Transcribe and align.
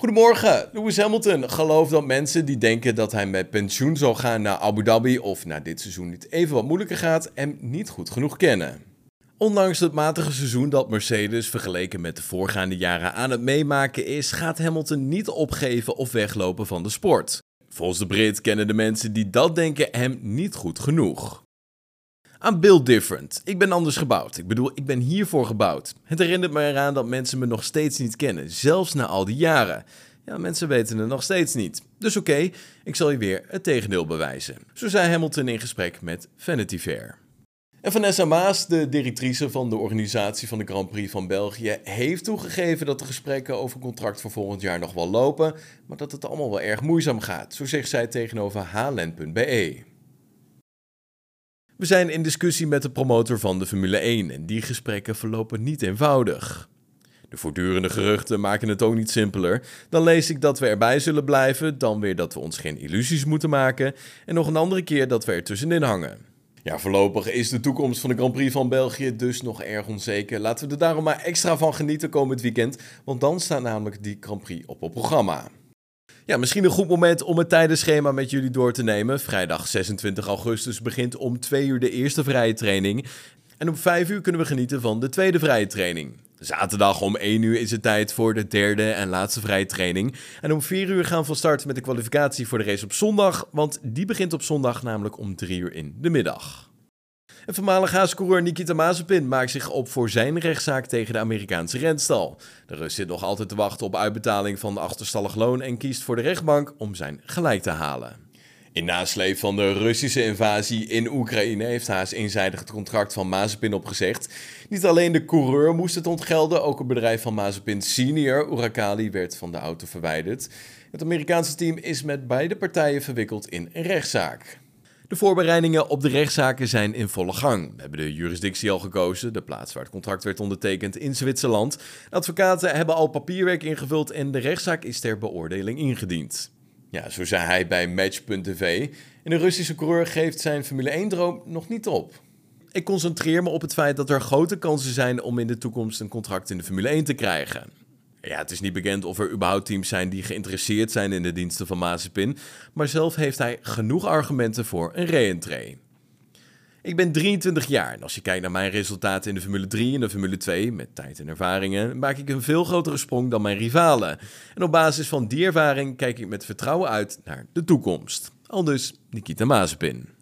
Goedemorgen, 0.00 0.68
Lewis 0.72 0.96
Hamilton 0.96 1.50
gelooft 1.50 1.90
dat 1.90 2.06
mensen 2.06 2.44
die 2.44 2.58
denken 2.58 2.94
dat 2.94 3.12
hij 3.12 3.26
met 3.26 3.50
pensioen 3.50 3.96
zal 3.96 4.14
gaan 4.14 4.42
naar 4.42 4.56
Abu 4.56 4.82
Dhabi 4.82 5.18
of 5.18 5.44
na 5.46 5.60
dit 5.60 5.80
seizoen 5.80 6.08
niet 6.08 6.32
even 6.32 6.54
wat 6.54 6.64
moeilijker 6.64 6.96
gaat, 6.96 7.30
hem 7.34 7.58
niet 7.60 7.88
goed 7.88 8.10
genoeg 8.10 8.36
kennen. 8.36 8.82
Ondanks 9.36 9.80
het 9.80 9.92
matige 9.92 10.32
seizoen 10.32 10.68
dat 10.68 10.90
Mercedes 10.90 11.48
vergeleken 11.48 12.00
met 12.00 12.16
de 12.16 12.22
voorgaande 12.22 12.76
jaren 12.76 13.14
aan 13.14 13.30
het 13.30 13.40
meemaken 13.40 14.06
is, 14.06 14.32
gaat 14.32 14.58
Hamilton 14.58 15.08
niet 15.08 15.28
opgeven 15.28 15.96
of 15.96 16.12
weglopen 16.12 16.66
van 16.66 16.82
de 16.82 16.90
sport. 16.90 17.42
Volgens 17.68 17.98
de 17.98 18.06
Brit 18.06 18.40
kennen 18.40 18.66
de 18.66 18.74
mensen 18.74 19.12
die 19.12 19.30
dat 19.30 19.54
denken 19.54 19.88
hem 19.90 20.18
niet 20.22 20.54
goed 20.54 20.78
genoeg. 20.78 21.42
I'm 22.46 22.60
built 22.60 22.86
different. 22.86 23.40
Ik 23.44 23.58
ben 23.58 23.72
anders 23.72 23.96
gebouwd. 23.96 24.36
Ik 24.36 24.46
bedoel, 24.46 24.70
ik 24.74 24.86
ben 24.86 24.98
hiervoor 24.98 25.46
gebouwd. 25.46 25.94
Het 26.04 26.18
herinnert 26.18 26.52
me 26.52 26.68
eraan 26.68 26.94
dat 26.94 27.06
mensen 27.06 27.38
me 27.38 27.46
nog 27.46 27.64
steeds 27.64 27.98
niet 27.98 28.16
kennen, 28.16 28.50
zelfs 28.50 28.94
na 28.94 29.06
al 29.06 29.24
die 29.24 29.36
jaren. 29.36 29.84
Ja, 30.26 30.38
mensen 30.38 30.68
weten 30.68 30.98
het 30.98 31.08
nog 31.08 31.22
steeds 31.22 31.54
niet. 31.54 31.82
Dus 31.98 32.16
oké, 32.16 32.50
ik 32.84 32.96
zal 32.96 33.10
je 33.10 33.18
weer 33.18 33.44
het 33.48 33.62
tegendeel 33.62 34.06
bewijzen. 34.06 34.56
Zo 34.72 34.88
zei 34.88 35.10
Hamilton 35.10 35.48
in 35.48 35.60
gesprek 35.60 36.00
met 36.00 36.28
Vanity 36.36 36.78
Fair. 36.78 37.18
En 37.80 37.92
Vanessa 37.92 38.24
Maas, 38.24 38.66
de 38.66 38.88
directrice 38.88 39.50
van 39.50 39.70
de 39.70 39.76
organisatie 39.76 40.48
van 40.48 40.58
de 40.58 40.64
Grand 40.64 40.90
Prix 40.90 41.10
van 41.10 41.26
België, 41.26 41.78
heeft 41.82 42.24
toegegeven 42.24 42.86
dat 42.86 42.98
de 42.98 43.04
gesprekken 43.04 43.56
over 43.56 43.80
contract 43.80 44.20
voor 44.20 44.30
volgend 44.30 44.60
jaar 44.60 44.78
nog 44.78 44.92
wel 44.92 45.10
lopen, 45.10 45.54
maar 45.86 45.96
dat 45.96 46.12
het 46.12 46.24
allemaal 46.24 46.50
wel 46.50 46.60
erg 46.60 46.80
moeizaam 46.80 47.20
gaat. 47.20 47.54
Zo 47.54 47.66
zegt 47.66 47.88
zij 47.88 48.06
tegenover 48.06 48.66
hlen.be. 48.72 49.87
We 51.78 51.86
zijn 51.86 52.10
in 52.10 52.22
discussie 52.22 52.66
met 52.66 52.82
de 52.82 52.90
promotor 52.90 53.38
van 53.38 53.58
de 53.58 53.66
Formule 53.66 53.96
1 53.96 54.30
en 54.30 54.46
die 54.46 54.62
gesprekken 54.62 55.16
verlopen 55.16 55.62
niet 55.62 55.82
eenvoudig. 55.82 56.68
De 57.28 57.36
voortdurende 57.36 57.90
geruchten 57.90 58.40
maken 58.40 58.68
het 58.68 58.82
ook 58.82 58.94
niet 58.94 59.10
simpeler. 59.10 59.62
Dan 59.88 60.02
lees 60.02 60.30
ik 60.30 60.40
dat 60.40 60.58
we 60.58 60.66
erbij 60.66 61.00
zullen 61.00 61.24
blijven, 61.24 61.78
dan 61.78 62.00
weer 62.00 62.16
dat 62.16 62.34
we 62.34 62.40
ons 62.40 62.58
geen 62.58 62.78
illusies 62.78 63.24
moeten 63.24 63.50
maken 63.50 63.94
en 64.26 64.34
nog 64.34 64.46
een 64.46 64.56
andere 64.56 64.82
keer 64.82 65.08
dat 65.08 65.24
we 65.24 65.32
er 65.32 65.44
tussenin 65.44 65.82
hangen. 65.82 66.18
Ja, 66.62 66.78
voorlopig 66.78 67.32
is 67.32 67.48
de 67.48 67.60
toekomst 67.60 68.00
van 68.00 68.10
de 68.10 68.16
Grand 68.16 68.32
Prix 68.32 68.52
van 68.52 68.68
België 68.68 69.16
dus 69.16 69.42
nog 69.42 69.62
erg 69.62 69.86
onzeker. 69.86 70.40
Laten 70.40 70.66
we 70.66 70.72
er 70.72 70.78
daarom 70.78 71.04
maar 71.04 71.22
extra 71.22 71.56
van 71.56 71.74
genieten 71.74 72.10
komend 72.10 72.40
weekend, 72.40 72.78
want 73.04 73.20
dan 73.20 73.40
staat 73.40 73.62
namelijk 73.62 74.02
die 74.02 74.16
Grand 74.20 74.42
Prix 74.42 74.66
op 74.66 74.80
het 74.80 74.92
programma. 74.92 75.48
Ja, 76.28 76.36
misschien 76.36 76.64
een 76.64 76.70
goed 76.70 76.88
moment 76.88 77.22
om 77.22 77.38
het 77.38 77.48
tijdenschema 77.48 78.12
met 78.12 78.30
jullie 78.30 78.50
door 78.50 78.72
te 78.72 78.82
nemen. 78.82 79.20
Vrijdag 79.20 79.66
26 79.66 80.26
augustus 80.26 80.82
begint 80.82 81.16
om 81.16 81.40
2 81.40 81.66
uur 81.66 81.80
de 81.80 81.90
eerste 81.90 82.24
vrije 82.24 82.54
training. 82.54 83.06
En 83.58 83.68
om 83.68 83.76
5 83.76 84.10
uur 84.10 84.20
kunnen 84.20 84.40
we 84.40 84.46
genieten 84.46 84.80
van 84.80 85.00
de 85.00 85.08
tweede 85.08 85.38
vrije 85.38 85.66
training. 85.66 86.16
Zaterdag 86.38 87.00
om 87.00 87.16
1 87.16 87.42
uur 87.42 87.60
is 87.60 87.70
het 87.70 87.82
tijd 87.82 88.12
voor 88.12 88.34
de 88.34 88.48
derde 88.48 88.90
en 88.90 89.08
laatste 89.08 89.40
vrije 89.40 89.66
training. 89.66 90.14
En 90.40 90.52
om 90.52 90.62
4 90.62 90.88
uur 90.88 91.04
gaan 91.04 91.20
we 91.20 91.26
van 91.26 91.36
start 91.36 91.66
met 91.66 91.74
de 91.74 91.80
kwalificatie 91.80 92.48
voor 92.48 92.58
de 92.58 92.64
race 92.64 92.84
op 92.84 92.92
zondag, 92.92 93.48
want 93.50 93.78
die 93.82 94.04
begint 94.04 94.32
op 94.32 94.42
zondag 94.42 94.82
namelijk 94.82 95.18
om 95.18 95.36
3 95.36 95.58
uur 95.58 95.72
in 95.72 95.94
de 96.00 96.10
middag. 96.10 96.70
En 97.48 97.54
voormalig 97.54 97.90
haascoureur 97.90 98.42
Nikita 98.42 98.74
Mazepin 98.74 99.28
maakt 99.28 99.50
zich 99.50 99.70
op 99.70 99.88
voor 99.88 100.10
zijn 100.10 100.38
rechtszaak 100.38 100.86
tegen 100.86 101.12
de 101.12 101.18
Amerikaanse 101.18 101.78
renstal. 101.78 102.40
De 102.66 102.74
Rus 102.74 102.94
zit 102.94 103.08
nog 103.08 103.22
altijd 103.22 103.48
te 103.48 103.54
wachten 103.54 103.86
op 103.86 103.96
uitbetaling 103.96 104.58
van 104.58 104.74
de 104.74 104.80
achterstallig 104.80 105.34
loon 105.34 105.62
en 105.62 105.76
kiest 105.76 106.02
voor 106.02 106.16
de 106.16 106.22
rechtbank 106.22 106.74
om 106.78 106.94
zijn 106.94 107.20
gelijk 107.24 107.62
te 107.62 107.70
halen. 107.70 108.16
In 108.72 108.84
nasleep 108.84 109.38
van 109.38 109.56
de 109.56 109.72
Russische 109.72 110.24
invasie 110.24 110.86
in 110.86 111.10
Oekraïne 111.10 111.64
heeft 111.64 111.86
Haas 111.86 112.12
eenzijdig 112.12 112.60
het 112.60 112.70
contract 112.70 113.12
van 113.12 113.28
Mazepin 113.28 113.74
opgezegd. 113.74 114.34
Niet 114.68 114.86
alleen 114.86 115.12
de 115.12 115.24
coureur 115.24 115.74
moest 115.74 115.94
het 115.94 116.06
ontgelden, 116.06 116.62
ook 116.62 116.78
het 116.78 116.88
bedrijf 116.88 117.22
van 117.22 117.34
Mazepin 117.34 117.82
Senior, 117.82 118.52
Urakali, 118.52 119.10
werd 119.10 119.36
van 119.36 119.52
de 119.52 119.58
auto 119.58 119.86
verwijderd. 119.86 120.48
Het 120.90 121.02
Amerikaanse 121.02 121.54
team 121.54 121.76
is 121.76 122.02
met 122.02 122.26
beide 122.26 122.56
partijen 122.56 123.02
verwikkeld 123.02 123.48
in 123.48 123.70
een 123.72 123.82
rechtszaak. 123.82 124.58
De 125.08 125.16
voorbereidingen 125.16 125.88
op 125.88 126.00
de 126.00 126.08
rechtszaken 126.08 126.68
zijn 126.68 126.94
in 126.94 127.08
volle 127.08 127.32
gang. 127.32 127.72
We 127.74 127.80
hebben 127.80 127.98
de 127.98 128.12
jurisdictie 128.12 128.70
al 128.70 128.78
gekozen, 128.78 129.32
de 129.32 129.42
plaats 129.42 129.72
waar 129.72 129.82
het 129.82 129.92
contract 129.92 130.24
werd 130.24 130.40
ondertekend 130.40 130.96
in 130.96 131.16
Zwitserland. 131.16 131.78
Advocaten 132.10 132.76
hebben 132.76 132.94
al 132.94 133.06
papierwerk 133.06 133.62
ingevuld 133.62 134.10
en 134.10 134.30
de 134.30 134.38
rechtszaak 134.38 134.84
is 134.84 135.00
ter 135.00 135.18
beoordeling 135.18 135.78
ingediend. 135.78 136.50
Ja, 136.90 137.10
zo 137.10 137.24
zei 137.24 137.42
hij 137.42 137.66
bij 137.66 137.88
Match.tv. 137.88 138.88
En 139.24 139.30
de 139.30 139.36
Russische 139.36 139.74
coureur 139.74 140.06
geeft 140.06 140.40
zijn 140.40 140.64
Formule 140.64 141.04
1-droom 141.06 141.42
nog 141.44 141.68
niet 141.68 141.86
op. 141.86 142.20
Ik 142.72 142.84
concentreer 142.84 143.42
me 143.42 143.48
op 143.48 143.60
het 143.60 143.72
feit 143.72 143.96
dat 143.96 144.10
er 144.10 144.20
grote 144.20 144.58
kansen 144.58 144.92
zijn 144.92 145.22
om 145.22 145.38
in 145.38 145.46
de 145.46 145.58
toekomst 145.58 146.00
een 146.00 146.08
contract 146.08 146.50
in 146.50 146.58
de 146.58 146.64
Formule 146.64 146.88
1 146.88 147.04
te 147.04 147.14
krijgen. 147.14 147.70
Ja, 148.20 148.38
het 148.38 148.50
is 148.50 148.60
niet 148.60 148.72
bekend 148.72 149.04
of 149.04 149.18
er 149.18 149.30
überhaupt 149.30 149.66
teams 149.66 149.88
zijn 149.88 150.08
die 150.08 150.22
geïnteresseerd 150.22 150.90
zijn 150.90 151.12
in 151.12 151.22
de 151.22 151.32
diensten 151.32 151.66
van 151.66 151.78
Mazepin, 151.78 152.36
maar 152.72 152.88
zelf 152.88 153.14
heeft 153.14 153.38
hij 153.38 153.58
genoeg 153.60 154.06
argumenten 154.06 154.64
voor 154.64 154.90
een 154.94 155.06
re-entree. 155.06 155.78
Ik 156.82 156.96
ben 156.96 157.12
23 157.12 157.66
jaar 157.66 157.92
en 157.92 158.02
als 158.02 158.14
je 158.14 158.20
kijkt 158.20 158.42
naar 158.42 158.50
mijn 158.50 158.70
resultaten 158.70 159.28
in 159.28 159.34
de 159.34 159.40
Formule 159.40 159.66
3 159.66 159.94
en 159.94 160.00
de 160.00 160.10
Formule 160.10 160.36
2 160.36 160.72
met 160.72 160.94
tijd 160.94 161.20
en 161.20 161.28
ervaringen, 161.28 161.98
maak 161.98 162.18
ik 162.18 162.28
een 162.28 162.42
veel 162.42 162.64
grotere 162.64 162.96
sprong 162.96 163.30
dan 163.30 163.42
mijn 163.42 163.58
rivalen. 163.58 164.18
En 164.54 164.62
op 164.62 164.72
basis 164.72 165.08
van 165.08 165.26
die 165.26 165.46
ervaring 165.46 165.96
kijk 165.96 166.18
ik 166.18 166.28
met 166.28 166.44
vertrouwen 166.44 166.90
uit 166.90 167.20
naar 167.24 167.46
de 167.52 167.64
toekomst. 167.64 168.32
Al 168.46 168.64
dus 168.64 168.94
Nikita 169.10 169.44
Mazepin. 169.44 170.17